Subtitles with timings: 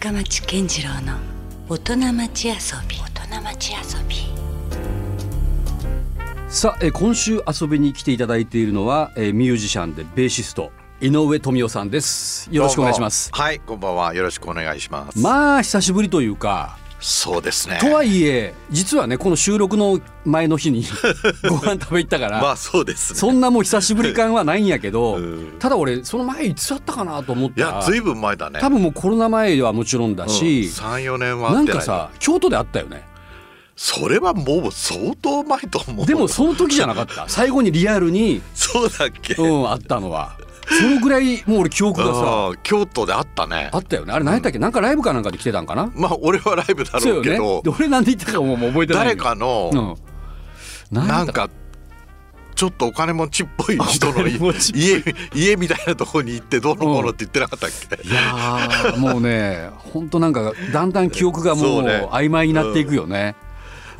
[0.00, 1.18] 深町健次郎の
[1.68, 2.54] 大人町遊
[2.88, 2.96] び。
[2.96, 4.16] 大人町遊び。
[6.48, 12.48] さあ、えー今週遊びに来ていただいているのは、えーミュージシャンでベーシスト井上富夫さんです。
[12.50, 13.28] よろしくお願いします。
[13.34, 14.14] はいこんばんは。
[14.14, 15.18] よろしくお願いします。
[15.18, 17.78] まあ久しぶりというかそうですね。
[17.80, 20.84] とはいえ実はねこの収録の前の日に
[21.48, 23.18] ご飯食べ行ったから、まあそうですね。
[23.18, 25.52] そんなもう久しぶり感はないんやけど、うん。
[25.58, 28.60] ただ俺その前いつだったかなと思っいたらやずいぶん前だね。
[28.60, 33.08] 多分もうコロナ前はもちろんだし、34年はなんかさ京都であったよね。
[33.76, 36.06] それはもう相当前と思う。
[36.06, 37.24] でもその時じゃなかった。
[37.28, 40.36] 最後にリアルに、そうだっけ、うん、あったのは
[40.70, 43.70] そのぐらいもう俺記憶がさ京都であったね。
[43.72, 44.12] あったよね。
[44.12, 45.90] あれ何やったっけ、なんかライブかなんかで来てたんかな？
[45.94, 49.04] まあ俺はライブだろうけど、で俺なんで言ったかも覚えてない。
[49.06, 50.96] 誰かの、うん。
[50.96, 51.48] なんか
[52.54, 55.02] ちょっとお金持ちっぽい人の家
[55.34, 62.06] 家みたいなところに行ってどうのこうのって言ってなかったっけ、いやーもうね本当なんかだんだん記憶がもそううね。
[62.10, 63.34] 曖昧になっていくよね。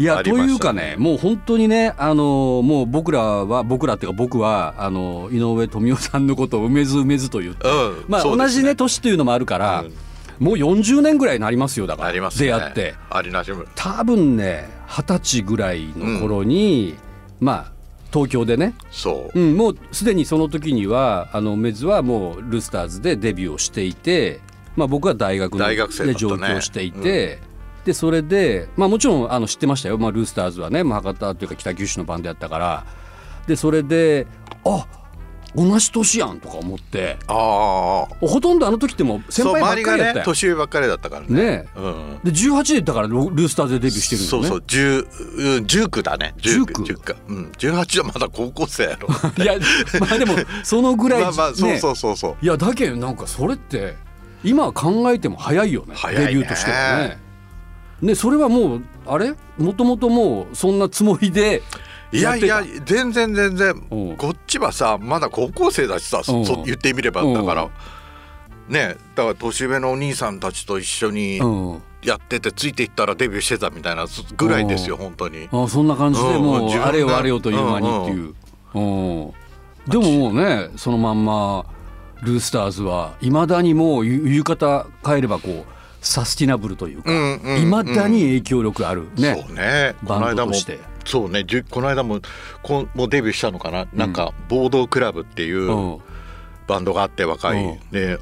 [0.01, 9.93] いや、というかねもう本当にねあのもう僕らは僕らっていうか僕はあの井上富夫さんのことを梅ず梅ずと言って、うんまあ、同そうですじね年というのもあるから、うん。
[10.39, 12.12] もう40年ぐらいになりますよだから。
[12.15, 12.19] ね。
[12.19, 12.95] 出会って。
[13.11, 16.97] ありなじむ多分ね二十歳ぐらいの頃に、
[17.39, 17.73] まあ
[18.11, 18.73] 東京でね。
[18.91, 24.41] そう、うん、もうすでにその時にはあのメズはもうルスターズでデビューをしていて、
[24.77, 25.77] まあ、僕は大学で
[26.15, 27.39] 上京していて、
[27.84, 32.84] でそれで、まあ、もちろんあの知ってましたよ、まあ、ルースターズはね、まあ、博多というか北九州のバンドやったから。
[33.47, 34.27] でそれで
[34.64, 34.87] あ
[35.55, 37.17] 同じ年やんとか思って。
[37.27, 40.25] ああほとんどあの時ってもう先輩ばっかりやったよ。
[40.25, 41.28] 年上ばっかりだったからね。
[41.28, 44.48] ねうんで18でだからルースターズでデビューしてるんだよね。
[44.48, 46.34] そうそう10うん19だね。
[46.39, 47.53] 19 19かうん。
[47.59, 49.09] 18はまだ高校生やろ。
[49.42, 49.55] いや
[49.98, 52.37] まあでもそのぐらい、 まあまあそうねそうそうそう。
[52.41, 53.97] いやだけどなんかそれって
[54.44, 55.94] 今考えても早いよね。
[55.97, 56.28] 早いね。
[56.28, 57.30] デビューとしてはね。
[58.03, 59.34] ねそれはもうあれ？
[59.59, 61.62] もともともうそんなつもりで
[62.12, 63.87] いやいや全然全然。
[63.91, 64.16] うん。
[64.16, 66.44] こっちはさまだ高校生だしさうん。
[66.44, 67.34] そ言ってみればうん。
[67.34, 67.69] だから。
[68.69, 71.83] ねだから年上のお兄さんたちと一緒にうん。
[72.03, 74.06] やっててついていったらデビューしてたみたいな
[74.37, 75.49] ぐらいですよ本当に。
[75.53, 76.43] あそんな感じでうん。
[76.43, 78.34] もうあれよあれよという間にっていう、
[78.75, 79.32] うん
[79.88, 81.65] でももうねそのまんま
[82.22, 85.65] ルースターズはいまだにもう言う言い方変えればこう
[86.00, 89.44] サスティナブルというかうんうんだに影響力あるね。
[89.47, 89.94] そうね。
[90.06, 90.78] このバンド間もとして。
[91.05, 91.44] そうね。
[91.71, 92.21] この間も
[92.62, 95.99] こんもうデビューしたのかな、なんかボードクラブっていううん。
[96.66, 97.78] バンドがあって若い、うん。
[97.91, 98.19] で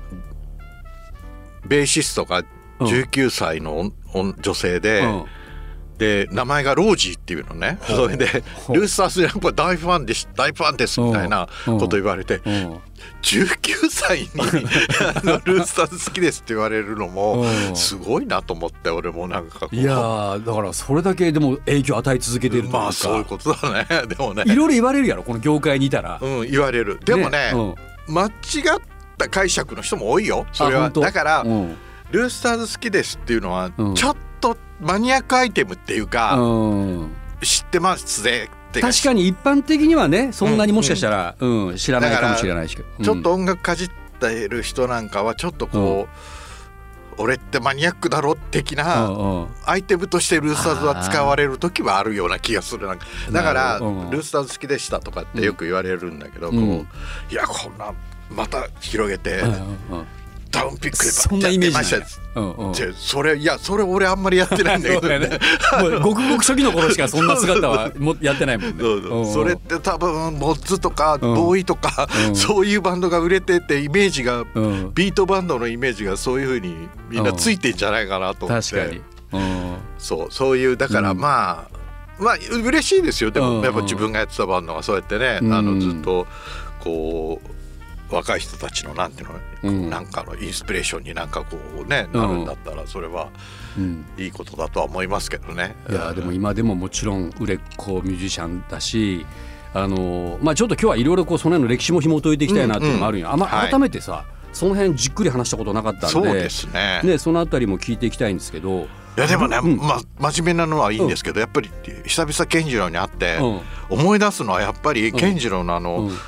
[1.66, 2.42] ベーシストが
[2.80, 3.92] 19歳の
[4.40, 5.24] 女性で、うん
[5.98, 7.78] で名前がロージーっていうのね。
[7.82, 8.26] それで
[8.70, 12.80] ルースターズやっぱ大ファンでし大ファンですみたいなこと言われてうん。
[13.22, 17.76] 19歳に あのルースターズ好きですって言われるのもうん。
[17.76, 23.86] すごいなと思って俺もなんかいやーだからそれだけでも影響を与え続けてるというか、まあそういうことだね。
[24.06, 24.44] でもね。
[24.46, 26.18] いろいろ言われるやろこの業界にいたら。
[26.22, 27.00] うん言われる。
[27.04, 28.14] でもねうん。
[28.14, 28.30] 間違っ
[29.18, 30.90] た解釈の人も多いよそれは。
[30.90, 31.76] だからうん。
[32.12, 33.94] ルースターズ好きですっていうのはうん。
[33.94, 34.27] ちょっと
[34.80, 37.10] マニアックアイテムっていうかうん。
[37.42, 41.76] 知ってますぜ確かに一般的にはねそんなにもしかしたら、うん。
[41.76, 43.04] 知らないかもしれないしけど。
[43.04, 43.90] ちょっと音楽かじっ
[44.20, 46.08] てる人なんかはちょっとこ
[47.18, 49.48] う、俺ってマニアックだろ的うんなうんうん。
[49.64, 52.86] アイテムとしてルースターズは使われる時はあるような気がする。
[52.86, 56.84] なんかだからルースターズ好きでしたとかってよく言われるんだけど、うん。
[56.84, 56.86] こ
[57.30, 57.92] ういやこんな
[58.30, 59.54] また広げて、うんう
[60.02, 60.06] ん
[60.50, 62.04] ダウンピックでそんなイメージ
[62.34, 62.74] うんうん。
[62.94, 65.38] それいやそれ俺あんまりやってないんだけどね。
[65.80, 69.28] もうごくごく初期の頃しかそんな姿はもやってないもんね。
[69.32, 71.34] それって多分モッズとかうん。
[71.34, 72.36] ボーイとか、うん。
[72.36, 74.90] そういうバンドが売れててイメージが、うん。
[74.94, 79.02] ビートバンドのイメージがそういうふうにみんなついてんじゃないかなと思って、確かに。
[79.32, 81.18] うんそうそういうだからうん。
[81.18, 81.78] まあ、
[82.18, 83.30] まあ嬉しいですよ。
[83.30, 85.52] でうんもやっぱ自分がやってたバンドがそうやってね、うん。
[85.52, 86.26] あのずっと
[86.80, 87.48] こう
[88.10, 89.90] 若い人たちのなんていうの、うん。
[89.90, 93.28] なんかのインスピレーションになんかこうねうんなるんだったらそれは
[93.76, 94.06] うん。
[94.16, 95.74] いいことだとは思いますけどね。
[95.90, 99.26] いやでも今でももちろん売れっ子ミュージシャンだし
[99.74, 103.70] あのまあちょっと今日はいろいろこうその辺の歴史も紐解いていきたいなっていうのもあるんよ、あまはい。
[103.70, 106.08] 改めてさその辺じっくり話したことなかったんで。
[106.08, 107.00] そうですね。
[107.04, 108.88] ね、そのあたりも聞いていきたいんですけど。
[109.16, 109.76] いやでもね、うん。
[109.76, 110.00] まあ
[110.32, 111.70] 真面目なのはいいんですけど、やっぱり
[112.06, 113.60] 久々健次郎に会って、うん。
[113.90, 115.16] 思い出すのはやっぱりん。
[115.16, 116.18] 健次郎のあの、うん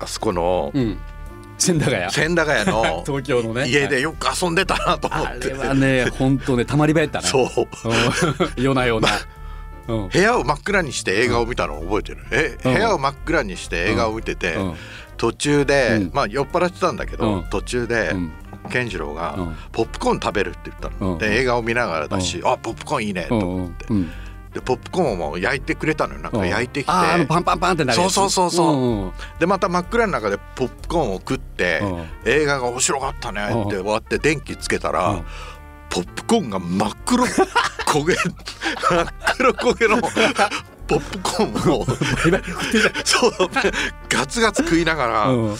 [0.00, 0.98] あそこのうん。
[1.58, 2.10] 千駄ヶ谷。
[2.12, 3.68] 千駄ヶ谷の 東京のね。
[3.68, 7.44] 家でよく遊んでたなと思あって、れはね本当ねたまり場やったねそう。
[8.58, 8.62] うん。
[8.62, 9.08] 夜な夜な、
[9.88, 10.08] うん。
[10.08, 12.74] 部屋を真っ暗にして映画を見たのを覚えてる、えうん。
[12.74, 14.74] 部屋を真っ暗にして映画を見てて、うん。
[15.16, 16.10] 途中で、うん。
[16.14, 17.44] まあ酔っ払ってたんだけど、うん。
[17.50, 18.32] 途中で、うん。
[18.70, 21.18] 健次郎がうん「ポップコーン食べる」って言ったの、うん。
[21.18, 24.10] で映画を見ながらだし「あポップコーンいいね」とうん思って、うん
[24.58, 26.20] でポップコーンも焼いてくれたのよ。
[26.20, 28.76] なんか焼いてきて、あーあのパンパンパンってなるそうそうそうそう。
[28.76, 32.06] うんうんでまた真っ暗の中でポップコーンを食って、うん。
[32.24, 35.24] 映画が面白かったねって終わって電気つけたら、うん。
[35.90, 38.30] ポップコーンが真っ黒焦げ真
[39.02, 39.06] っ
[39.36, 40.02] 黒焦げの
[40.86, 41.86] ポップコーンを。
[43.04, 43.32] そう。
[44.08, 45.56] ガツガツ食いながらうん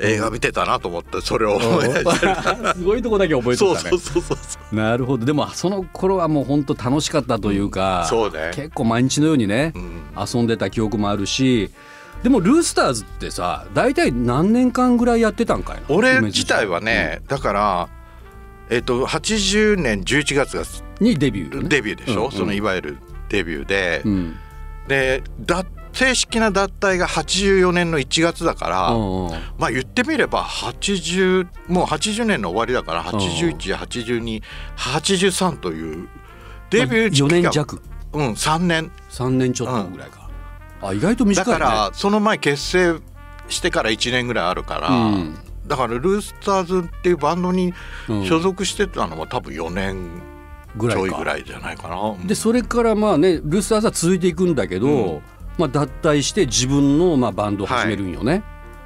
[0.00, 3.76] 映画見てたなと思ってそれを思い出して すごいとこだけ覚えてたね。
[3.76, 5.26] そうそうそうそうなるほど。
[5.26, 8.52] でもその頃はもう本当楽しかったというか、そうね。
[8.54, 10.02] 結構毎日のようにね、うん。
[10.16, 11.70] 遊んでた記憶もあるし
[12.22, 15.82] でもルースターズってさ大体何年間ぐらいやってたんかいな？
[15.88, 17.88] 俺自体はね、だから
[18.68, 20.64] えっ、と80年11月が
[21.00, 22.32] にデビューよね、デビューでしょ、うんうん。
[22.32, 22.98] そのいわゆる
[23.28, 24.36] デビューで、うん。
[24.86, 29.30] でだ正式な脱退が84年の1月だから、うんうん。
[29.58, 36.08] まあ言ってみれば80もう80年の終わりだから818283という
[36.70, 37.82] デビュー時4期が年弱。
[38.12, 38.90] うん3年。
[39.10, 40.28] 3年ちょっとぐらいか、
[40.82, 41.58] あ意外と短いね。
[41.58, 43.00] だからその前結成
[43.48, 45.36] してから1年ぐらいあるから、うん。
[45.66, 47.74] だからルースターズっていうバンドに
[48.08, 48.26] うん。
[48.26, 50.22] 所属してたのは多分4年
[50.72, 52.14] ちぐらいかょいぐらいじゃないかな。
[52.24, 55.20] でそれからまあねルースターズは続いていくんだけど、うん
[55.60, 58.42] まあ、脱退して自分のまあバンドを始めるんよね、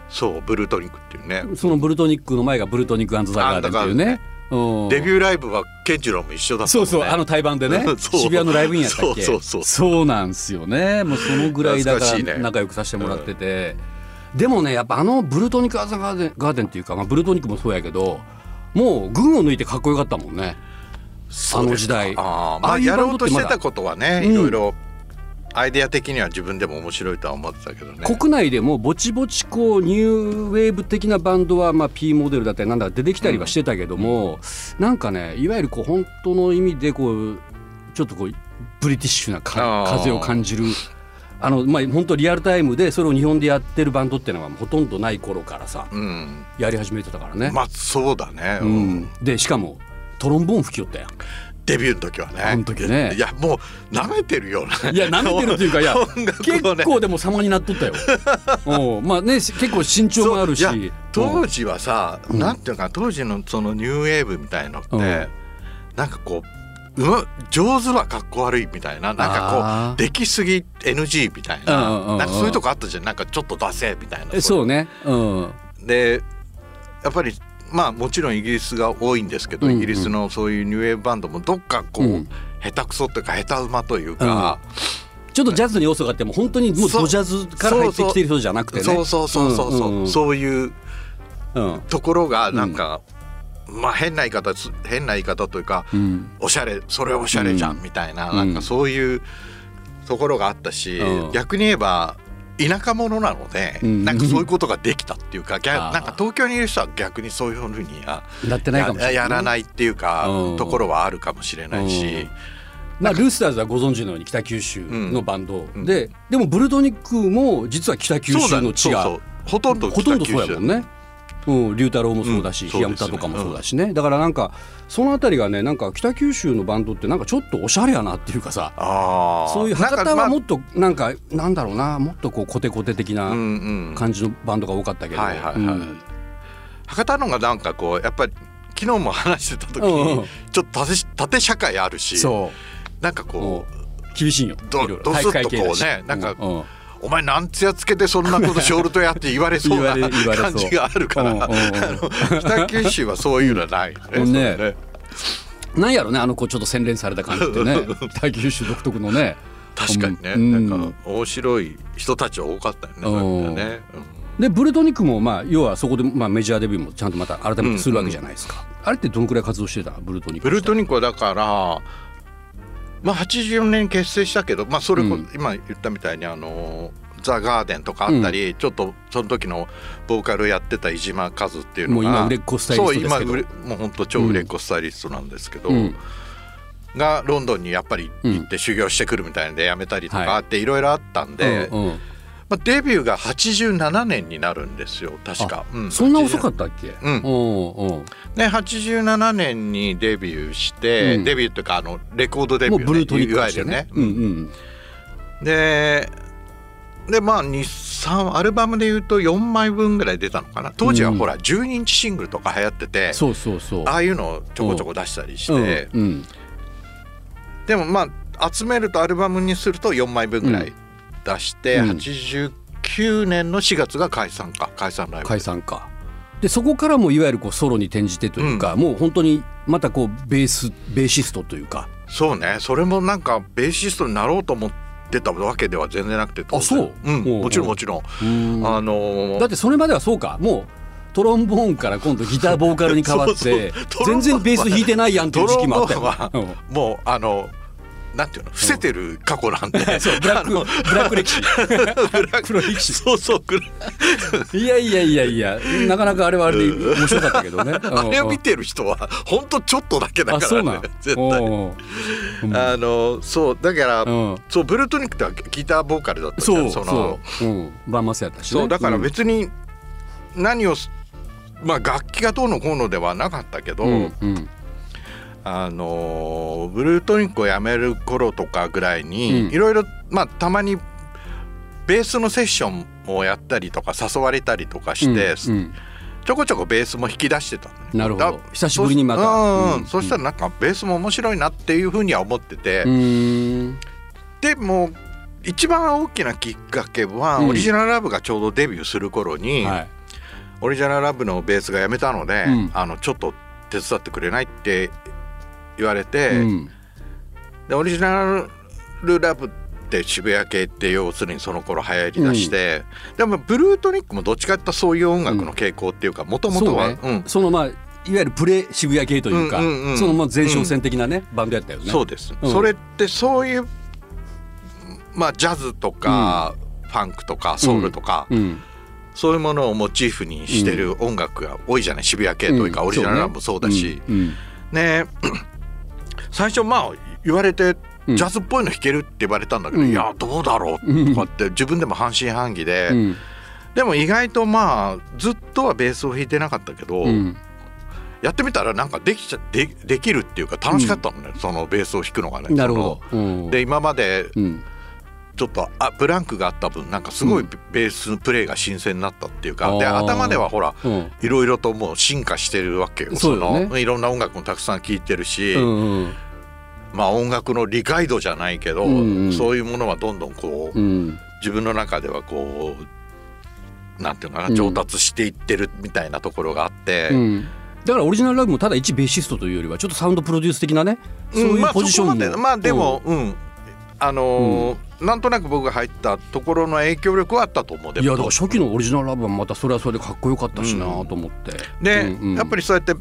[0.08, 1.44] そうブルートニックっていうね。
[1.56, 4.88] そのブルトニックの前がブルトニックザ・ガーデンっていうね、うん。
[4.88, 6.86] デビューライブはケンジローも一緒だったね。
[6.86, 7.84] そうそうあの対バンでね。
[7.98, 9.22] 渋谷のライブインやったっけ？
[9.22, 10.06] そうそうそうそう。
[10.06, 11.04] なんですよね。
[11.04, 13.76] もうそのぐらいだから仲良くさせてもらってて、
[14.34, 18.20] でもねやっぱあのブルトニック・アザ・ガーデンガーデンっていうか、まあ、ブルトニックもそうやけど
[18.74, 20.56] もう群を抜いてかっこよかったもんね。
[21.54, 22.14] あの時代。
[22.16, 24.32] あーまあああいうやろうとバンドってまだしてたことはねうん。
[24.32, 24.74] いろいろ
[25.54, 28.04] アイデア的には自分でも面白いとは思ってたけどね。
[28.04, 34.38] 国内でもぼちぼちこうニューウェーブ的なバンドはまあ P モデルだったりなんだか出てきたりはしてたけども、
[34.78, 37.38] なんかねいわゆるこう本当の意味でこう
[37.94, 38.32] ちょっとこう
[38.80, 40.64] ブリティッシュな風を感じる。
[41.40, 46.44] あのまあ本当リアルタイムでそれを日本でやってるバンドっていうのはほとんどない頃からさうん。
[46.58, 47.50] やり始めてたからね。
[47.52, 49.78] まあそうだね、ううんん、でしかも
[50.18, 51.08] トロンボーン吹きよったやん。
[51.66, 52.42] デビューの時はね。
[52.42, 53.14] あの時ね。
[53.14, 53.58] いやも
[53.90, 54.90] う舐めてるような。
[54.90, 55.94] いや舐めてるっていうかいや
[56.42, 57.94] 結構でも様になっとったよ。
[58.66, 60.92] うんまあね結構身長もあるし。
[61.12, 62.38] 当時はさ、うん。
[62.38, 65.28] なんていうか当時のそのニューウェーブみたいのって、うん。
[65.96, 66.42] なんかこ
[66.96, 73.04] ううま上手はかっこ悪いみたいななんかこうできすぎ NG みたいな,、なんかそういうとこあったじゃん。
[73.04, 74.26] なんかちょっと出せみたいな。
[74.32, 74.88] えそうね。
[75.04, 75.52] うん。
[75.82, 76.22] で
[77.02, 77.34] やっぱり
[77.74, 79.78] まあもちろんイギリスが多いんですけど、うんうん。
[79.78, 82.28] イギリスのそういうニューウェーブバンドもどっかこう、うん。
[82.62, 84.58] 下手くそっていうか下手馬というか、
[85.32, 88.84] ちょっとジャズの要素があっても本当にもうドジャズから入ってきてる人じゃなくてね。
[88.84, 89.04] そう。
[89.04, 90.08] そうそうそうそう、んんん。
[90.08, 90.72] そういう
[91.54, 93.00] うんところがなんか、
[93.68, 96.30] まあ変な言い方す変な言い方というか、うん。
[96.38, 98.36] おしゃれそれおしゃれじゃんみたいな、うん。
[98.36, 99.20] なんかそういう
[100.06, 101.32] ところがあったし、うん。
[101.32, 102.16] 逆に言えば
[102.58, 104.04] 田舎者なので、うん。
[104.04, 108.02] なんかそういうことができたっていうか、逆なんか東京にいる人は逆にそういうふうに。
[108.02, 110.56] ややらないっていうか、うん。
[110.56, 112.28] ところはあるかもしれないし、
[113.00, 115.66] まあルースターズはご存知のように北九州のバンド。
[115.74, 115.84] うん。
[115.84, 120.84] で、でもブルトニックも実は北九州の地がほとんどほとんどそうやもんね。
[121.46, 124.52] うん、龍太郎もそうだし、うやむたとかもそうだしね、だからなんか
[124.88, 128.72] そのあたりがねなんか北九州のバンドってなんかちょっとおしゃれやなっていうかさ
[129.52, 135.98] そういう博多はもっとなんかなんだろうなもっとこうコテコテ的うんなうん感じのバンドが多かったけど、はいはいはいうん。
[136.86, 138.32] 博多のがなんかこうやっぱり
[138.78, 140.18] 昨日も話してた時うんうん。
[140.18, 142.50] にちょっと縦縦社会あるしそ
[143.00, 144.56] なんかうこう厳しいよ。
[144.70, 146.64] どどすっとこうねなんかうんうん
[147.04, 149.92] お前なんつやつけてそんなことショールトやって言われそうな
[150.34, 151.48] 感じがあるから。
[152.40, 154.06] 北九州はそういうのはないよね。
[154.16, 154.76] うんね。
[155.76, 157.76] なんやろねあのこうちょっと洗練された感じってね。
[158.16, 159.36] 北九州独特のね。
[159.74, 160.68] 確かにね、うん。
[160.68, 163.80] なんか面白い人たちは多かったよね。
[164.38, 169.92] でブルトニックもまあ要はそこでまあメジャーデビューもちゃんとまた改めてするわけじゃないですか、あれってどのくらい活動してた？
[170.00, 171.80] ブルトニックブルートニックはだから、
[173.04, 175.28] まあ、84年結成したけど、まあ、それこ、うん。
[175.34, 176.90] 今言ったみたいにあの
[177.22, 179.68] ザ・ガーデンとかあったり、ちょっとその時の
[180.08, 183.32] ボーカルやってた井島和っていうのがもう今売れっ子スタイリストですけど。
[183.32, 185.94] そう今もう本当超売れっ子スタイリストなんですけど、うん。
[186.96, 192.00] がロンドンにやっぱり行って修行してくるみたいで辞めたりとかはあっていろいろあったんで、うんうん
[192.48, 195.90] まあ、デビューが87年になるんですよ確か、うん。
[195.90, 196.94] そんな遅かったっけ？
[197.02, 197.16] うん。
[197.18, 198.02] うんう。
[198.02, 201.24] んで87年にデビューして、うん。
[201.24, 203.72] デビューっていうかあのレコードデビュー、ね、ブルートニッいわゆるね。
[203.72, 204.50] ね、うんうん。
[205.42, 206.10] で
[207.08, 210.72] でまあ23アルバムでいうと4枚分ぐらい出たのかな。
[210.76, 213.84] 当時はほら12インチシングルとか流行ってて、そうそうそう。
[213.86, 215.88] ああいうのをちょこちょこ出したりして、
[217.66, 218.06] でもま
[218.38, 220.72] あ集めるとアルバムにすると4枚分ぐらい
[221.24, 221.90] 出して、うん。
[221.90, 224.70] 89年の4月が解散か。
[224.76, 225.88] 解散ライブ解散か。
[226.40, 231.88] でそこからもいわゆるこうソロに転じてというか、もう本当にまたこうベースベーシストというか。
[232.06, 232.56] そうね。
[232.60, 234.72] それもなんかベーシストになろうと思っ
[235.10, 236.62] てたわけでは全然なくて当然。
[236.62, 237.10] そうう。
[237.10, 238.02] んもちろんもちろん。
[238.22, 238.66] うん。
[238.66, 239.40] あのー。
[239.40, 240.36] だってそれまではそうか。
[240.40, 240.64] もう
[241.14, 243.72] トロンボーンから今度ギターボーカルに変わって
[244.04, 247.48] 全然ベース弾いてないやんっていう時期もあったよもうあの
[248.14, 248.50] なんていうの？
[248.52, 250.00] 伏せてる過去なんで、うん。
[250.00, 251.40] そうブラックブラック歴史。
[251.66, 252.92] ブラック黒歴史。
[252.92, 253.40] そうそう。
[253.46, 255.58] 黒いやいやいやいや。
[255.86, 257.78] なかなかあれはあれで面白かったけどね。
[257.82, 260.80] あれを見てる人は本当ちょっとだけだからね。
[261.00, 261.24] 絶対
[262.52, 264.36] あのそうだから、うん。
[264.48, 268.60] そうブルートニックってはギターボーカルだったじゃそうんそのそう、うん、バンマスやったしね。
[268.60, 269.50] そうだからに、別に
[270.36, 270.90] 何をす
[271.62, 274.48] まあ楽器がどうのこうのではなかったけど、うんうん
[275.44, 279.52] あのブルートニックをやめる頃とかぐらいにうん。
[279.52, 280.78] いろいろまあたまに
[281.86, 285.74] ベースのセッションをやったりとか誘われたりとかして、うんうん。
[286.24, 287.68] ちょこちょこベースも引き出してた。
[287.92, 288.32] なるほど。
[288.32, 289.22] だ久しぶりにまた。
[289.22, 292.84] そうんうそしたらなんかベースも面白いなっていうふうには思ってて、
[294.40, 294.90] でも
[295.42, 297.48] 一番大きなきっかけは、うん。
[297.50, 299.88] オリジナルラブがちょうどデビューする頃に、はい。
[300.62, 302.70] オリジナルラブのベースが辞めたので、うん。
[302.72, 303.34] あのちょっと
[303.68, 304.90] 手伝ってくれないって
[305.76, 306.70] 言われて、うん。
[307.68, 308.46] でオリジナ
[309.02, 309.50] ルラブっ
[309.90, 312.82] て渋谷系って要するにその頃流行りだして、
[313.16, 317.74] でもブルートニックもどっちかってそういう音楽の傾向っていうかもともとはそのまあいわ
[318.06, 321.90] ゆるプレ渋谷系というか、うんうんうんそのまあ前哨戦的なね、バンドやったよね。
[321.90, 322.52] そうです、うん。
[322.52, 323.66] それってそういう
[325.14, 328.60] まあジャズとか、ファンクとかソウルとか、うん。
[329.14, 332.04] そういうものをモチーフにしてる音楽が多いじゃない。
[332.04, 332.88] 渋谷系というか、うん。
[332.88, 334.14] オリジナルラブもそうだし、うん。
[334.14, 334.34] うん。
[334.72, 335.04] ね
[336.34, 336.92] 最初まあ
[337.24, 337.76] 言われて
[338.06, 338.16] うん。
[338.16, 339.88] ジャズっぽいの弾けるって言われたんだけど、うん。
[339.88, 343.16] いやどうだろうとかって自分でも半信半疑で、うん。
[343.74, 347.36] でも意外とまあずっとはベースを弾いてなかったけど、うん。
[348.20, 352.54] やってみたらなんかできちゃでできるっていうか楽しかったのね、そのベースを弾くのがね。
[352.54, 353.50] なるほど。
[353.50, 354.64] で今までうん
[355.36, 360.04] ちょっとあブランクがあった分なんかすごいベースプレーが新鮮になったっていうか、であー。
[360.04, 361.12] 頭ではほらうん。
[361.22, 363.66] いろいろともう進化してるわけよそうよね。
[363.66, 366.14] のいろんな音楽もたくさん聴いてるし、うんうん
[366.92, 369.32] まあ音楽の理解度じゃないけど、うんうん。
[369.32, 371.18] そういうものはどんどんこう、うん。
[371.40, 372.76] 自分の中ではこ
[373.98, 374.56] うなんていうのかうなん。
[374.56, 377.48] 上達していってるみたいなところがあって、うん。
[377.84, 380.98] だからオリジナルラブもただ一ベーシストというよりはちょっとサウンドプロデュース的なね
[381.32, 383.34] そういうポジションも、までまあでもうん、
[384.06, 387.92] あのーなんとなく僕が入ったところの影響力はあったと思う。
[387.92, 391.06] でいやもだから初期のオリジナルラブはまたそれはそれでかっこよかったしなうん。
[391.08, 392.36] と思って、で、うんうん。
[392.36, 392.94] やっぱりそうやって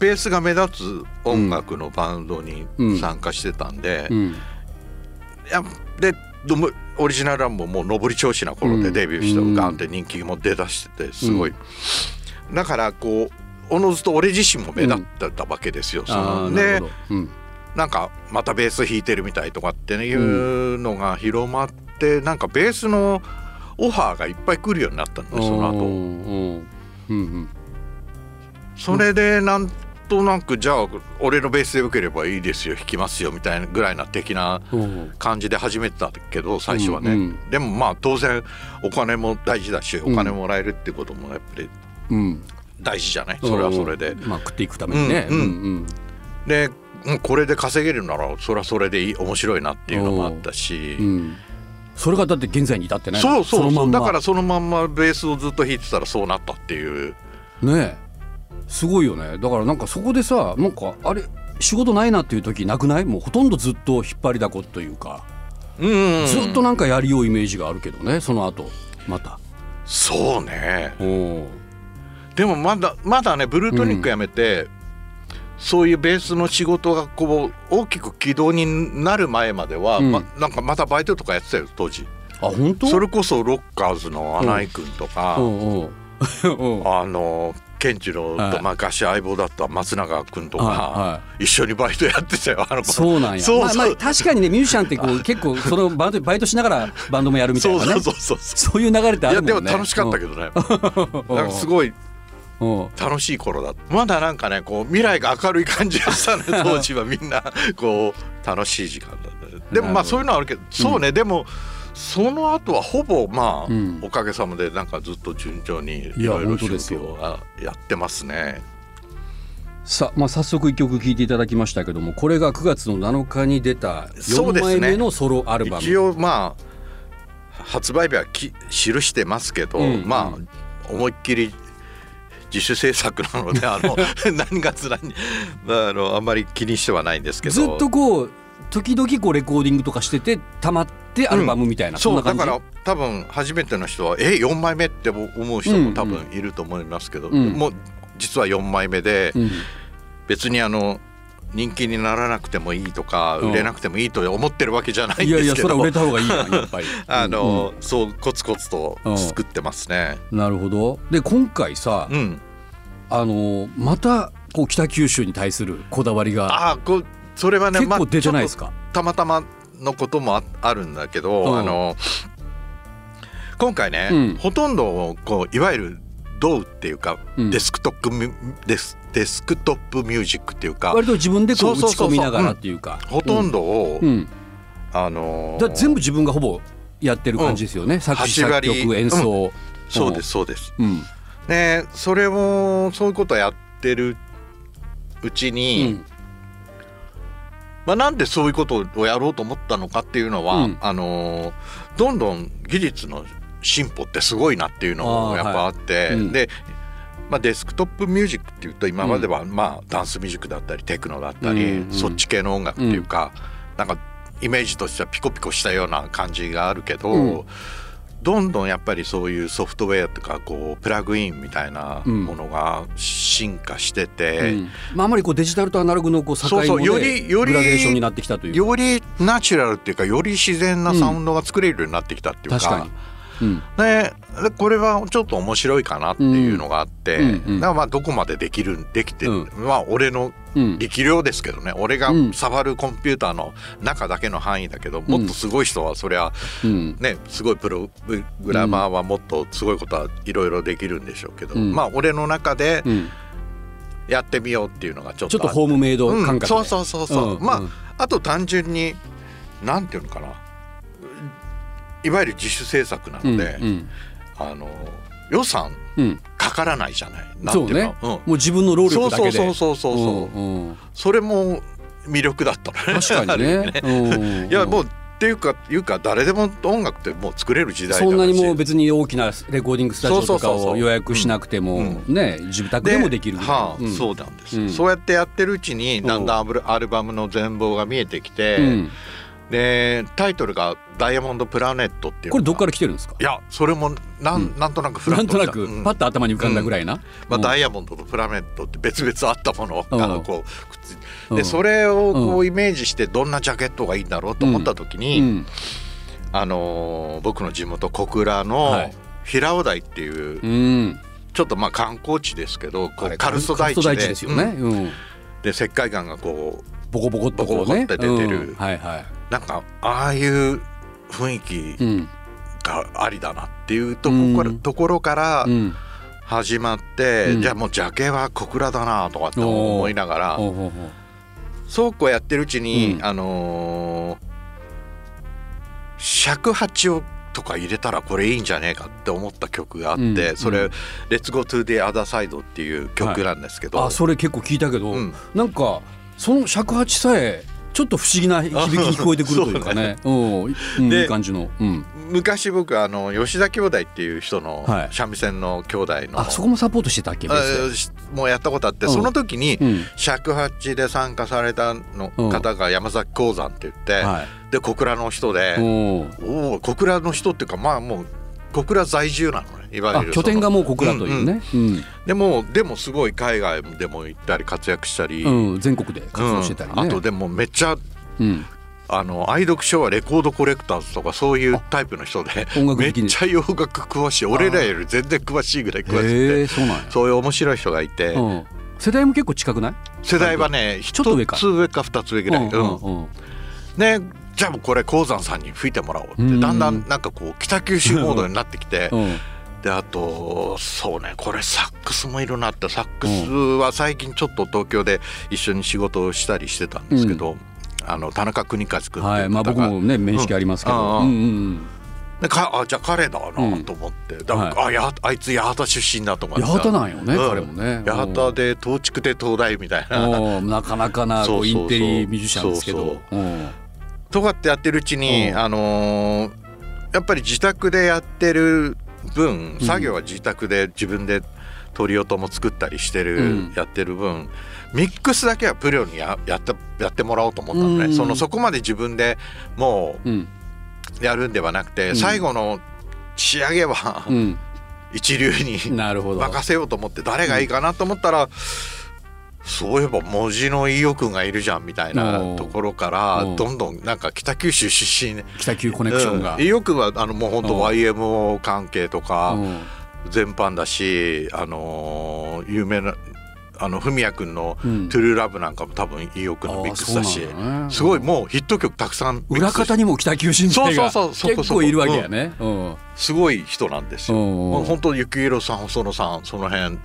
[0.00, 2.98] ベースが目立つ音楽のバンドにうん。
[2.98, 4.26] 参加してたんで、うん。
[4.28, 4.34] い
[5.50, 5.62] や
[5.98, 6.14] で
[6.96, 9.54] オリジナルラブももう上り調子な頃でデビューして、うん。
[9.54, 11.52] ガンって人気も出だしててすごい、
[12.54, 13.28] だからこ
[13.70, 16.04] うおのずと俺自身も目立ってたわけですよ。
[16.06, 17.28] そあのであなるほど、うん
[17.74, 23.22] なんかまたベース弾いてるみたいとかっていうのが広まって、なんかベースの
[23.78, 25.78] オファーがいっぱい来るようになったのねその後。
[25.78, 25.88] うん。
[25.88, 25.88] う
[26.58, 26.66] ん
[27.08, 27.48] うん
[28.76, 29.70] それでなん
[30.08, 30.88] となくじゃあ
[31.20, 37.18] 俺のベースでよければいいですよ弾きますよみたいなぐらいな的なうん感じで始めてたけど最初はね、うん。
[37.20, 38.42] うんでもまあ当然
[38.82, 41.70] お金も大事だしお金もらえるってこともやっぱり
[42.10, 42.42] うん。
[42.80, 43.38] 大事じゃない？
[43.40, 44.14] それはそれで。
[44.26, 45.26] まあ食っていくためにね。
[45.30, 45.86] うんうん
[47.06, 50.96] うんこれで稼げるならそれはそれでいい面白いなっていうのもあったし。
[50.98, 51.06] うん。
[51.06, 51.36] うん
[51.94, 53.70] それがだって現在に至ってねそうそうそう。
[53.70, 57.14] のまだからそのまんまベースをずっと弾いてたらそうなったっていう。
[57.60, 57.96] ねえ。
[58.66, 59.36] すごいよね。
[59.36, 61.22] だからなんかそこでさなんかあれ
[61.60, 63.04] 仕事ないなっていう時なくない？
[63.04, 65.22] もうほとんどずっと引っ張りだこというか、
[65.78, 66.26] うん。
[66.26, 68.70] ずっとなんかやりようイメージがあるけどねその後。
[69.06, 69.38] また。
[69.84, 70.94] そうね。
[72.34, 74.66] でもまだまだねブルートニックやめて、
[75.62, 80.10] そういうベースの仕事がこう大きく軌道になる前までは、うん。
[80.10, 82.04] ま、なんかまたバイトとかやってたよ当時。
[82.40, 82.88] あ本当？
[82.88, 85.60] それこそロッカーズの穴井君とか、うん。
[85.80, 85.88] うん
[86.80, 86.88] うん。
[86.88, 88.56] あのケンチロはい。
[88.56, 92.92] と、まあ、合唱相棒だった松永君とか、はいは一緒にバイトやってたよあの子。
[92.92, 93.42] そうなんや。
[93.42, 93.76] そうそう。
[93.76, 97.92] まあまあ、確かにねミュージシャンってこう 結構そのバンドバイトしながらバンドもやるみたいなね。
[97.92, 98.72] そうそうそうそう。
[98.72, 99.70] そういう流れってあいやるもんね。
[99.70, 101.94] でも楽しかったけどね、どなんかすごいうん
[103.00, 107.42] 楽しい頃だまだなんかねこう未来が明るい感じがしたね当時はみんな
[107.76, 109.28] こう楽しい時間だった。
[109.28, 111.46] ねでもまあそういうのはあるけどそうね、でも
[111.94, 114.00] その後はほぼまあ、うん。
[114.02, 118.62] おかげさまでなんかずっと順調にいろいろ仕事をあやってますね。
[119.84, 124.80] さあ、まあ、早速一曲聴いていただきましたけどもこれが9月の7日に出た4そうですね。
[124.80, 130.04] 枚目のソロアルバム、一応まあ発売日はき記してますけど、うん。
[130.06, 131.52] まあ思いっきり
[132.52, 133.96] 自主制作なのであの
[134.32, 135.14] 何月何日
[135.68, 137.54] あのあんまり気にしてはないんですけど。
[137.54, 138.30] ずっとこう
[138.70, 142.00] 時々こうレコーディングとかしててたまってアルバムみたいな、ん。
[142.00, 142.02] な感じ？
[142.02, 147.52] そうだから多分初めての人はえ4枚目って思う人も多分いると思いますけど、うん。
[147.52, 147.72] もう
[148.16, 149.50] 実は4枚目で、うん。
[150.26, 151.00] 別にあの
[151.54, 153.50] 人気にならなくてもいいとかうん。
[153.52, 155.68] 売れなくてもいいと思ってるわけじゃないいやいやんですけど。
[155.68, 156.86] それは売れた方がいいな やっぱり。
[157.06, 160.18] あの、そうコツコツとうん作ってますね。
[160.30, 160.38] うん。
[160.38, 160.98] なるほど。
[161.10, 162.40] で今回さ、うん、
[163.10, 167.02] あのまたこう北九州に対するこだわりがあこ
[167.34, 169.42] それはね結構出てないですか、か、たまたま
[169.80, 171.58] のこともああるんだけど、うん。
[171.58, 171.96] あの
[173.58, 174.36] 今回ね、うん。
[174.38, 175.98] ほとんどこういわゆる
[176.40, 177.50] ドウっていうか、うん。
[177.50, 178.10] デスクトップ
[178.66, 182.98] デスデスクトップミュージックっていうか割と自分でこう打ち込みながらっていうか。
[183.08, 184.28] ほとんどを、うん、うん。
[184.92, 186.60] あのだから全部自分がほぼ
[187.00, 189.52] やってる感じですよね、作詞作8割曲演奏、
[189.88, 190.72] そうですそうです。
[190.78, 191.02] うん。
[191.48, 194.16] ねそれをそういうことやってる
[195.22, 196.04] うちうに、ん。
[197.84, 200.78] まあ、なんでそういうことをやろうと思ったのかっていうのは、うん。
[200.80, 201.52] あの
[201.96, 203.24] どんどん技術の
[203.62, 206.14] 進歩ってすごいなっていうのもやっぱあって、はい。
[206.14, 206.32] うん。
[206.32, 206.48] で、
[207.32, 213.32] まあ、デスクトップミュージックっていうと今までは、まあ、ダンスミュージックだったりテクノだったり、そっち系の音楽っていうか、
[213.78, 213.96] なんか
[214.42, 217.44] イメージとしてはピコピコしたような感じがあるけど、うん。
[218.20, 224.52] どんどんやっぱりそういうソフトウェアとかこうプラグインみたいなものが進化してて。
[224.52, 224.68] うん。
[224.94, 232.90] まあ、あまりこうデジタルとアナログのこう境も、ね、そうそうよりよりグラデーションになってきたというよりナチュラルっていうかより自然なサウンドが作れるようになってきたっていうか,、確かに、
[233.40, 233.62] うん。
[233.78, 234.12] ね、
[234.42, 237.28] でこれはちょっと面白いかなっていうのがあって、うん。
[237.28, 237.42] うん。
[237.46, 237.60] うん。
[237.60, 239.50] だからまあどこまでできるできて、うん。
[239.56, 240.78] まあ俺のうん。
[240.78, 241.72] 力量ですけどね。
[241.76, 242.32] 俺がうん。
[242.32, 246.32] 触るコンピューターの中だけの範囲だけど、もっとすごい人はそりゃ
[246.64, 246.96] うん。
[247.00, 247.88] ねすごいプロ
[248.40, 251.72] グラマーはもっとすごいことはいろいろできるんでしょうけど、うん。
[251.74, 253.08] まあ俺の中でうん。
[254.08, 257.64] やってみようっていうのがちょっとホームメイド感覚で、そうそうそうそう、まあ、うん。
[257.64, 258.96] うんあと単純に
[259.62, 260.28] なんていうのかな
[262.04, 263.88] いわゆる自主制作なので、うん
[264.38, 264.68] あの
[265.30, 266.04] 予算うん。
[266.04, 267.24] うんかからないじゃない？
[267.40, 267.90] なんそうていうの？
[267.90, 268.08] ね、うん。
[268.08, 269.30] もう自分の労力だけで。
[269.30, 270.40] そうそうそうそうそう、う。
[270.40, 270.76] んうん。
[270.92, 271.62] それも
[272.08, 272.78] 魅力だったの。
[272.94, 273.56] ね確かにね。
[273.76, 274.86] ある意味うんいやもうっ
[275.20, 282.02] ていうかいうか誰でも音楽ってもう作れる時代そんなにもう別に大きなレコーディングスタジオとかを予約しなくてもうん。
[282.08, 283.38] ね自宅でもできる。
[283.38, 283.92] みたいなはあうん。
[283.94, 284.68] そうなんです、うん。
[284.68, 288.90] そうやってやってるうちにだんだんアルアルバムの全貌が見えてきて、うん
[289.52, 293.14] でタイトルが「ダイヤモンド・プラネット」っていうこれどっから来てるんですか？
[293.20, 294.58] いやそれもなん,、うん。
[294.58, 295.26] なんとなくフラなん。
[295.26, 295.78] となッとしたうん。
[295.82, 297.40] くパッと頭に浮かんだぐらいな、まあ、うん。
[297.42, 300.22] ダイヤモンドとプラネットって別々あったものがうん。
[300.24, 301.36] こうくっついてうん。
[301.36, 305.46] でそれをこううイメージしてどんなジャケットがいいんだろうと思った時に、うん。
[306.32, 308.90] あのー僕の地元小倉はのい。
[309.24, 310.98] 平尾台っていううん。
[311.34, 314.92] ちょっとまあ観光地ですけどこうカルスト大地でね、
[315.42, 318.50] で石灰岩がこうボコボコっとこうボコボコねって出てる。
[318.50, 318.54] うん。
[318.54, 320.60] はいはいなんかああいう
[321.10, 322.08] 雰囲気うん。
[322.62, 324.58] がありだなっていうとこから,、うん。
[324.60, 325.74] ところからうん。
[326.24, 327.42] 始まって、うん。
[327.42, 330.38] じゃあもうジャケは小倉だなとかって思いながら
[331.66, 331.92] そう。
[331.94, 333.04] こうやってるうちに、うん。
[333.04, 334.32] あのー
[336.04, 340.36] 尺八をとか入れたらこれいいんじゃねえかって思った曲があって、うん。
[340.36, 345.14] そ Go to the Other Side」っていう曲なんですけど、あそれ結構聞いたけど、うん。
[345.34, 345.80] なんか
[346.18, 349.96] その尺八さえちょっと不思議な 響きに聞こえてくるというかね。
[350.04, 350.48] うんう
[350.80, 350.88] ん。
[350.88, 354.88] でいい感じの、うん、昔僕あの吉田兄弟っていう人のはい。
[354.92, 357.28] 三味線の兄弟の、あそこもサポートしてたっけ？
[358.14, 358.92] もうやったことあって、うん。
[358.92, 359.84] その時にうん。
[359.96, 362.30] 尺八で参加されたのうん。
[362.30, 364.52] 方が山崎鉱山って言って、はい。
[364.52, 368.06] で小倉の人で、おおお小倉の人っていうかまあもう
[368.52, 376.88] 小倉在住なのねいわゆるあ拠点がもう小倉というね、うんでもでもすごい海外でも行ったり活躍したり、うん全国で活動してたりね、うん。
[376.88, 377.76] あとでもめっちゃ
[378.20, 378.44] うん。
[378.88, 384.26] あの愛読書はレコードコレクターズとかそういうタイプの人でめっちゃ洋楽詳しい。
[384.26, 388.44] 俺らより全然詳しいぐらい詳しくへてえそうなんや、そういう面白い人がいて、うん、
[388.78, 389.74] 世代も結構近くない？
[390.02, 391.36] 世代はね一つ上か
[391.82, 392.96] 二つ上ぐらい、うんうんうん。
[392.96, 393.06] うん。
[393.78, 394.00] ね
[394.34, 396.40] じゃあもうこれ鉱山さんに吹いてもらおうってうん。
[396.40, 399.18] だんだんなんかこう北九州モードになってきてうん。
[399.62, 407.36] であとそうねこれサックスもいるなってサックスは最近ちょっと東京で一緒に仕事をしたりしてたんですけど、
[407.86, 411.08] あの田中邦和君っていう方が、はいまあ僕もね面識ありますけど、うんうんう
[411.52, 411.66] ん。
[412.20, 417.82] でかあじゃあ彼だなと思って、だから、はあやあいつ八幡出身だと思って八幡なんよね、うん彼もね。
[417.86, 420.06] 八幡で東筑で東大みたいな。
[420.08, 420.48] うん。
[420.48, 421.62] なかなかなこうそうそうそう。
[421.62, 422.78] インテリミュージシャンですけど。
[422.78, 423.16] そう。
[423.16, 423.48] うん
[424.12, 425.38] とかってやってるうちに、うん。
[425.38, 426.42] あのー
[426.92, 428.76] やっぱり自宅でやってる
[429.14, 429.66] 分うん。
[429.66, 431.22] 作業は自宅で自分で
[431.74, 433.52] 鳥音も作ったりしてる、うん。
[433.56, 434.28] やってる分
[434.74, 437.94] ミックスだけはプロにややってやってもらおうと思ったのね、うん。
[437.94, 439.16] そのそこまで自分で
[439.56, 440.08] もう
[441.04, 441.96] やるんではなくて、うん。
[441.96, 442.60] 最後の
[443.16, 444.38] 仕上げはうん。
[444.94, 445.58] 一流に
[446.18, 448.28] 任せようと思って誰がいいかなと思ったら、
[449.44, 455.22] そういえば文字の飯尾くんがいるじゃんみたいなところからうんどんどんなんか北九州出身。
[455.38, 459.60] 北九コネクションが、うん、飯尾はあのもう本当うん YMO 関係とかうん
[460.10, 462.94] 全般だし、あのー有名な
[463.58, 467.20] あの文也くんのうん「トゥルーラブ」なんかも多分飯尾くんのミックスだし
[467.70, 472.32] すごいもうヒット曲たくさん裏方にも北九人材がそうそうそう結構いるわけやね。
[472.40, 472.74] うん。
[472.96, 474.18] すごい人なんですよ。
[474.18, 476.76] うん本当幸宏さん細野さんその辺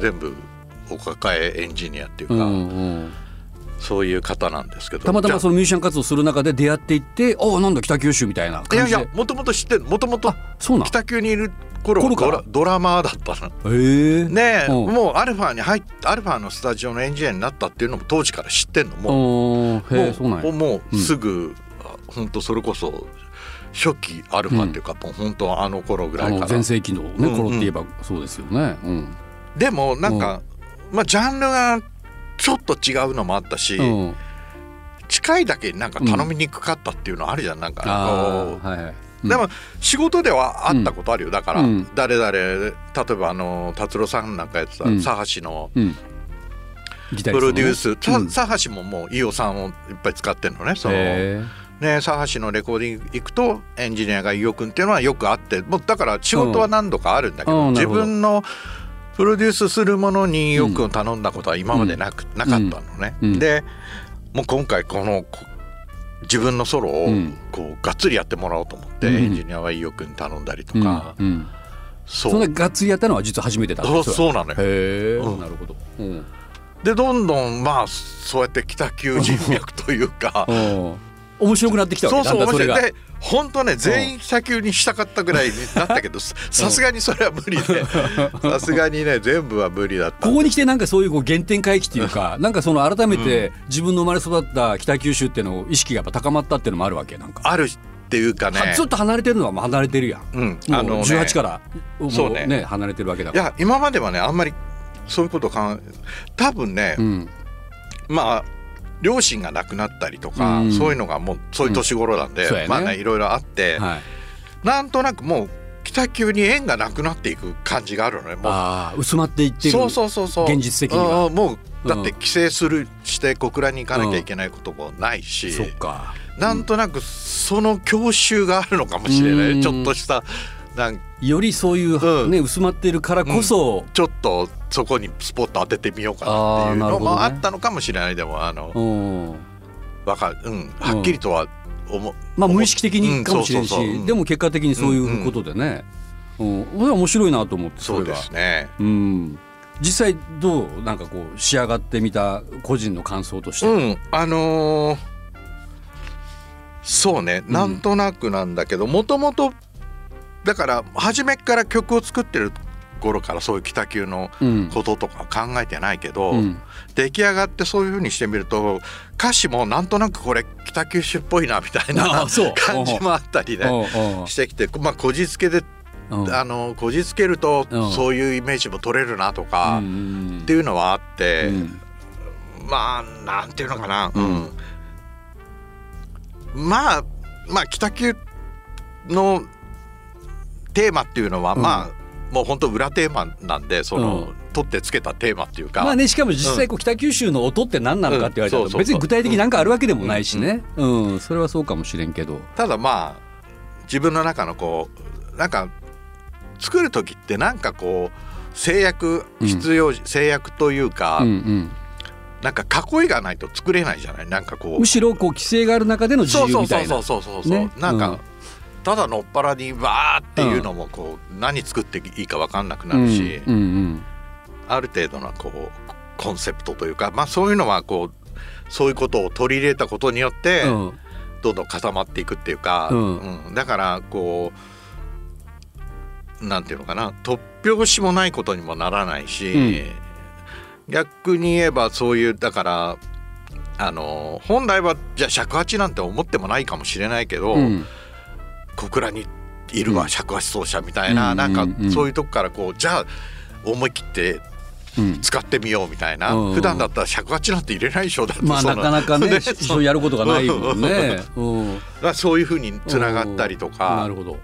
[0.00, 0.34] 全部
[0.90, 2.46] お抱えエンジニアっていうか、うんう
[3.06, 3.12] ん。
[3.78, 5.04] そういう方なんですけど。
[5.04, 9.00] たまたまそののミュージシャン活動する中で出会っていってああなんだ北九州みたいないや感じで。
[9.00, 11.50] いやもともと知ってるもともと北九にいる
[11.82, 12.44] 頃は頃から？
[12.46, 13.74] ドラマーだったの。
[13.74, 14.94] へえねえ、うん。
[14.94, 18.96] もうアルファに入っアルファのスタジオのエンジニアになったっていうのも当時から知ってんの。
[18.96, 21.54] もうもうもうすぐ、
[22.06, 23.06] 本当それこそ
[23.74, 26.46] 初期アルファっていうか、もう本当あの頃ぐらいから。
[26.46, 27.36] 全盛期のねうんうん。
[27.36, 28.78] 頃って言えばそうですよね。
[28.82, 29.14] うん。
[29.58, 30.40] でもなんか、
[30.94, 31.80] まあジャンルが
[32.36, 34.14] ちょっと違うのもあったし、うん。
[35.08, 38.94] 近いだけになんか頼みにくかったっていうのあるじゃんなんかはいはい。
[39.28, 39.48] でも
[39.80, 41.88] 仕事では会ったことあるよ、だから、うん。
[41.94, 45.02] 誰々例えばあの達郎さんなんかやってたうん。
[45.02, 51.42] 佐橋のプロデュース、佐橋ももう飯尾さんをいっぱい使ってるのねそのへ
[51.80, 57.88] ね佐橋のレコーディング行くとエンジニアが飯尾君っていうのはよくあってもうだから仕事は何度かあるんだけど、自うん。
[57.88, 58.00] あーなるほど。
[58.00, 58.44] 分の
[59.16, 63.16] プロデュースするものに飯尾君を頼んだことは今までなく、なかったのね。
[63.22, 63.38] うん。
[63.38, 63.62] で
[64.32, 65.38] もう今回このこ
[66.22, 67.36] 自分のソロをうん。
[67.52, 69.14] こうがっつりやってもらおうと思って、うん。
[69.16, 70.84] エンジニアは飯尾君に頼んだりとうん。
[70.84, 71.46] か、うん。
[72.06, 74.56] そそんながっつりやったのは実は初めてだったそうそうなのよ。
[74.58, 75.76] へなるほど。
[75.98, 76.24] うん。
[76.84, 80.94] でどんどんまあそうやって北九人脈というかうん
[81.38, 82.82] 面白くなってきたわけそうそう面白い。
[82.82, 87.84] で本当ね全員北九にしたかったぐらいになったけどささすがにそれは無理で。
[88.42, 90.28] さすがにね全部は無理だった。
[90.28, 98.60] ここに来てなんかそういうこう原点回帰っていうかなんかその改めて自分の生まれ育った北九州っていうの意識がやっぱ高まったっていうのもあるわけなんか、あるっていうかね。
[98.60, 100.22] はずっと離れてるのはもう離れてるやん。
[100.34, 100.60] うん。
[100.70, 101.02] あのね。
[101.02, 101.60] 18から
[101.98, 102.46] もそうね。
[102.46, 103.44] ね離れてるわけだいから。
[103.46, 104.52] や今まではねあんまり
[105.08, 105.78] そういうこと考え
[106.36, 107.28] 多分ね、うん。
[108.08, 108.44] まあ
[109.02, 110.72] 両親が亡くなったりとか、うん。
[110.72, 112.68] そういうのがもうそういう年頃なんで、そうやね。
[112.68, 114.66] まあねいろいろあって、はい。
[114.66, 115.48] なんとなくもう
[115.84, 118.46] 北九に縁がなくなっていく感じがあるのねもう。
[118.46, 120.44] ああ薄まっていってるそうそうそうそう。
[120.46, 121.26] 現実的には。
[121.26, 126.14] うんもうだってうん帰省するして小倉に行かなきゃいけないこともないし、そっか。
[126.38, 129.62] なんとなくその郷愁があるのかもしれない、うん。
[129.62, 130.24] ちょっとした
[130.76, 132.30] なんよりそういう、うん。
[132.30, 139.30] ね薄まってるからこそ、ちょっとそこにスポット当ててみようかなっていうのもあったのかもしれないでもあのうん。
[140.04, 141.46] わかるうんはっきりとは
[141.88, 142.14] 思う。
[142.36, 145.84] まあ無意識的にかもしれんし、でも結果的にそういうことでね、
[146.40, 148.68] うんこれは面白いなと思ってそうですね。
[148.80, 149.38] うん、
[149.80, 154.98] 実際どうなんかこう仕上がってみた個人の感想として、うんあのー
[156.82, 157.44] そうね。
[157.46, 157.52] うん。
[157.52, 159.52] なんとなくなんだけどもともと
[160.42, 162.52] だから初めから曲を作ってる
[163.04, 166.58] 頃からそういう北九のうんこととか考えてないけど、うん。
[166.94, 168.80] 出来上がってそういう風にしてみると
[169.14, 173.64] 歌詞もなんとなくこれ北九州っぽいなみたいな感じもあったりね
[174.26, 175.62] してきてまあこじつけで
[176.10, 176.34] うん。
[176.34, 177.90] あのこじつけるとうん。
[177.92, 181.80] そういうイメージも取れるなとかうんっていうのはあって、うん。
[182.68, 184.10] まあなんていうのかな、
[186.54, 187.04] まあ
[187.48, 188.16] まあ北九
[189.08, 189.42] の
[190.72, 191.62] テーマっていうのは、うん。
[191.62, 192.03] まあ
[192.34, 194.34] もう本当裏テーマなんでその、うん。
[194.52, 198.68] 取ってつけたテーマっていうか、まあねしかも実際こう北九州の音って何なのかって言われたらうん。
[198.68, 198.78] そうそうそう。
[198.78, 203.20] 別に具体的に何かあるわけでもないしね、うんそれはそうかもしれんけど、ただまあ
[203.84, 204.88] 自分の中のこ
[205.34, 205.68] うなんか
[206.60, 211.70] 作る時ってなんかこう制約必要、制約というか、うんうん、
[212.40, 212.64] なんか
[213.02, 214.28] 囲いがないと作れないじゃない？
[214.28, 214.78] なんかこう。
[214.78, 217.72] むしろこう規制がある中での自そうそう由みたいなそうそうそうそう、ね。
[217.76, 218.18] なんか、うん
[218.84, 224.02] ただのっぱらにバーっていうのもこう、何作っていいか分かんなくなるし、うんうん
[224.66, 225.70] ある程度のこう
[226.16, 228.32] コンセプトというかまあそういうのはこう
[228.70, 230.98] そういうことを取り入れたことによって、うん
[231.42, 233.18] どんどん固まっていくっていうか、うん。
[233.48, 234.52] うんだからこ
[236.40, 239.84] なんていうのかな突拍子もないことにもならないし、
[240.88, 242.96] 逆に言えばそういうだから
[243.76, 247.84] あの本来はじゃあ尺八なんて思ってもないかもしれないけど、うん
[248.76, 249.26] 小倉に
[249.72, 251.76] いるわ尺八奏者みたいな、うんなんかうん。
[251.78, 253.06] うんそういうとこからこうじゃあ
[253.64, 254.40] 思い切って
[254.96, 255.20] うん。
[255.20, 256.54] 使ってみようみたいな、うん。
[256.54, 258.44] 普段だったら尺八なんて入れないでしょだって。
[258.44, 261.20] まあなかなかねそ 一緒にやることがないもんね。
[261.36, 262.08] う。
[262.08, 262.14] ん。
[262.14, 264.38] そういうふうにつながったりとなかるほど。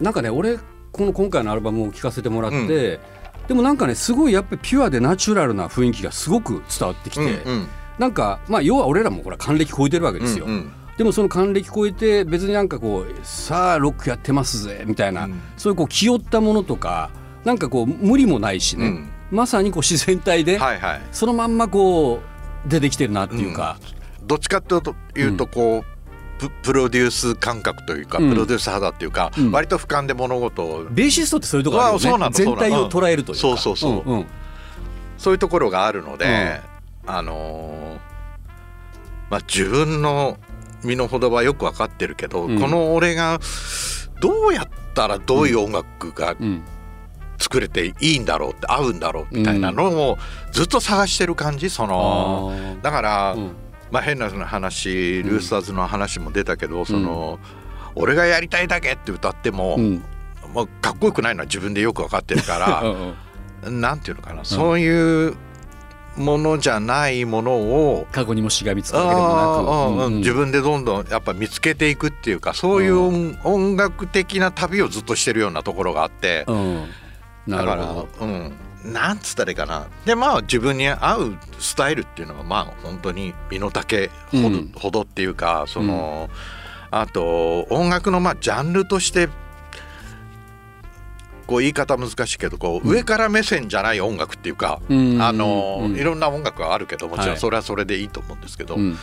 [0.00, 0.58] なんかね俺
[0.90, 3.00] この今回のアルバムを聴かせてもらって、
[3.46, 7.68] でもなんかねすごいやっぱりピュアでナチュラルな雰囲気がすごく伝わってきて、うんうん。
[7.98, 15.40] なんかまあ要は俺らもほら還暦超えてるわけですよ、うんうんでもその還暦超えて別になんかこうさあロックやってますぜみたいな、うん。
[15.56, 17.10] そういうこう気負ったものとか
[17.44, 19.10] なんかこう無理もないしね、うん。
[19.32, 21.00] まさにこう自然体で、はいはい。
[21.10, 22.20] そのまんまこ
[22.66, 23.78] う出てきてるなっていうか、
[24.24, 28.30] どっちかというとこう、ププロデュース感覚というか、うん。
[28.30, 29.50] プロデュース肌っていうか、うん。
[29.50, 30.84] 割と俯瞰で物事を。
[30.88, 32.28] ベーシストってそういうところあるよね。
[32.30, 33.92] 全体を捉えるというか、そうそうそう。
[34.08, 34.26] うんうん。
[35.18, 36.60] そういうところがあるので、
[37.06, 38.12] あのー
[39.32, 40.36] まあ自分の
[40.84, 42.60] 身の程はよく分かってるけど、うん。
[42.60, 43.38] この俺が
[44.20, 46.62] どうやったらどういう音楽がうん。
[47.38, 50.18] 作れていいんだろうって合うんだろうみたいなのを
[50.52, 53.50] ずっと探してる感じそのだから、うん。
[53.90, 57.40] まあ変な話ルースターズの話も出たけど、その
[57.94, 60.04] 俺がやりたいだけって歌っても、うん。
[60.54, 63.14] まあ、かっこよくないのは自分でよく分かってるか うらん
[63.64, 63.80] うん。
[63.80, 65.34] なんていうのかな、そういう
[66.16, 70.16] ものじゃないものを過去にもしがみつくわけであもなく、ーうん。
[70.18, 76.44] 自分でどんどんやっぱ見つけていくっていうかそういう音音楽的な旅をずっとしてるようなところがあって。
[76.48, 76.84] うん、
[77.46, 78.52] なだからうん。
[78.84, 79.86] なんつったらいいかな。
[80.04, 84.72] でまあ自分に合うスタイルっていうのはまあ本当に身の丈ほど,、うん。
[84.74, 86.28] ほどっていうかその、
[86.90, 89.28] あと音楽のまあジャンルとして
[91.46, 95.20] こう言い方難しいけどこう、上から目線じゃない音楽っていうか、うん。
[95.22, 95.96] あのうん。
[95.96, 97.34] いろんな音楽はあるけどもちろはい。
[97.34, 98.96] んそれはそれでいいと思うんですけど、うん。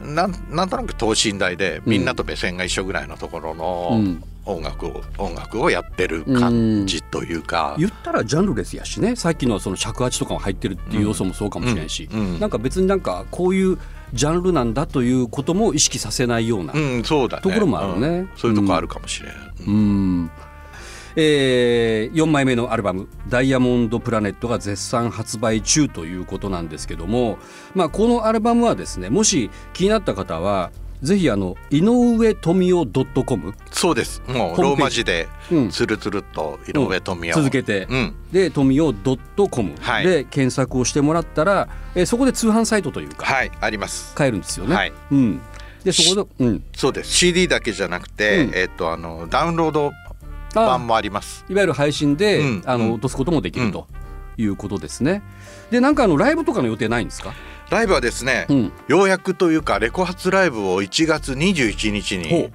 [0.00, 4.24] なんなんとなく等身大でみんなと目線が一緒ぐらいのところのうん。
[4.44, 9.14] 音楽を、音楽をやってる感じというか、言ったらジャンルレスやしね。
[9.14, 12.20] さっきのその尺八とかも入ってるっていう要素もそうかもしれんし、うん。
[12.20, 12.40] うん。
[12.40, 13.78] なんか別になんかこういう
[14.14, 17.42] ジャンルなんだということも意識させないようなうんそうだね。
[17.42, 18.08] ところもあるね。
[18.08, 18.30] うん。
[18.36, 20.30] そういうとこあるかもしれない、うん
[21.20, 27.38] えー、4枚目のアルバム「ダイヤモンド・プラネット」が絶賛発売中ということなんですけども、
[27.74, 30.70] まあ、このアルバムはですねもし気になった方は
[31.02, 34.20] ぜひあの井上富夫 .com、そうです。
[34.26, 35.70] もうロホーマ字でうん。
[35.70, 38.14] つるつるっと井上富夫、続けて、うん。
[38.32, 39.16] で富夫
[39.48, 40.04] .com はい。
[40.04, 44.12] で検索をしてもらったら、えーそこで通販サイトというかはいあります。
[44.16, 44.74] 買えるんですよね。
[44.74, 44.92] はい。
[45.12, 45.40] うん、
[45.84, 47.10] でそこで、うん、そうです。
[47.12, 48.54] CD だけじゃなくて、うん。
[48.54, 50.07] えっ、とあのダウンロードあ
[50.66, 51.44] 版もあります。
[51.48, 52.92] いわゆる配信で、うんあのうん。
[52.92, 53.86] 落とすこともできると
[54.36, 55.22] いうことですね。
[55.70, 57.32] でなんかあのライブとかの予定ないんですか？
[57.70, 58.72] ライブはですね、うん。
[58.88, 62.52] ようやくというかレコ発ライブを1月21日ほにう。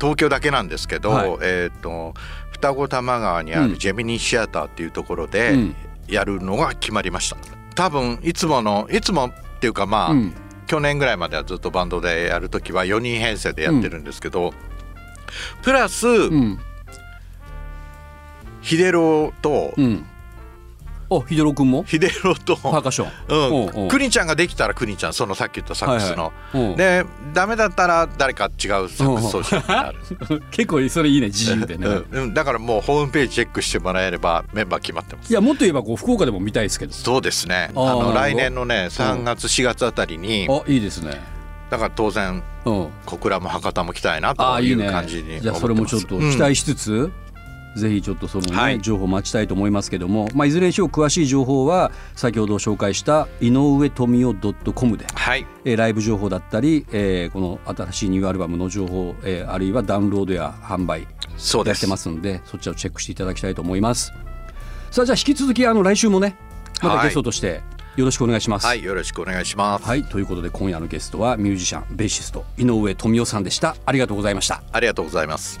[0.00, 1.38] 東京だけなんですけど、はい。
[1.42, 2.14] えっ、と
[2.52, 3.70] 双子玉川にあうん。
[3.72, 5.76] るジェミニーシアターっていうところでうん。
[6.08, 7.36] やるのが決まりました。
[7.74, 10.32] 多分いつものいつもっていうかまあ、うん。
[10.68, 14.52] 去年ぐらいまではずっとバンドでやる時は4人編成でやってるんですけど、
[15.62, 16.58] プラス、うん
[18.66, 20.04] ヒデロと、うん。
[21.08, 21.84] あヒデロ君も？
[21.84, 23.10] ヒデロと、パーカッション。
[23.28, 23.54] うん。
[23.54, 23.88] おうおう。
[23.88, 26.70] クニちゃんができたらクニちゃんそのさっき言ったサックスの、はいはい。
[26.70, 26.74] う。
[26.74, 31.86] んでダメだったら誰か違うサックス奏者になる、 結構それいいね自由でね。
[31.86, 32.22] うん。
[32.22, 35.30] うん、だからもうホームページチェックしてもらえればメンバー決まってます。
[35.30, 36.92] いやもっと言えばこう福岡でも見たいですけど。
[36.92, 37.70] そうですね。
[37.76, 41.22] あの来年のね3月4月あたりにあいいですね。
[41.70, 42.88] だから当然うん。
[43.06, 47.12] 小倉も博多も来たいなあというね感じにじゃあそれもちょっと期待しつつ、
[47.76, 48.80] ぜひちょっとそのね、はい。
[48.80, 55.46] 情報待ちたいと思いますけども、まあ、いずれにしろ詳しい情報は先ほど紹介した井上富夫 .com で、はい。
[55.64, 61.78] えーライブ情報だったり、えーこの新しいニューアルバムの情報、えーあるいはダウンロードや販売そうです。
[61.78, 64.12] やってますんでそちらをチェックしていただきたいと思います。
[64.90, 66.36] さあじゃあ引き続きあの来週もね
[66.82, 67.04] またはい。
[67.08, 67.60] ゲストとして
[67.96, 68.66] よろしくお願いします。
[68.66, 73.76] はいよろしくお願いします、はい、ということで今夜のゲストはミュージシャンベーシスト井上富夫さんでした。
[73.84, 74.62] ありがとうございました。
[74.72, 75.60] ありがとうございます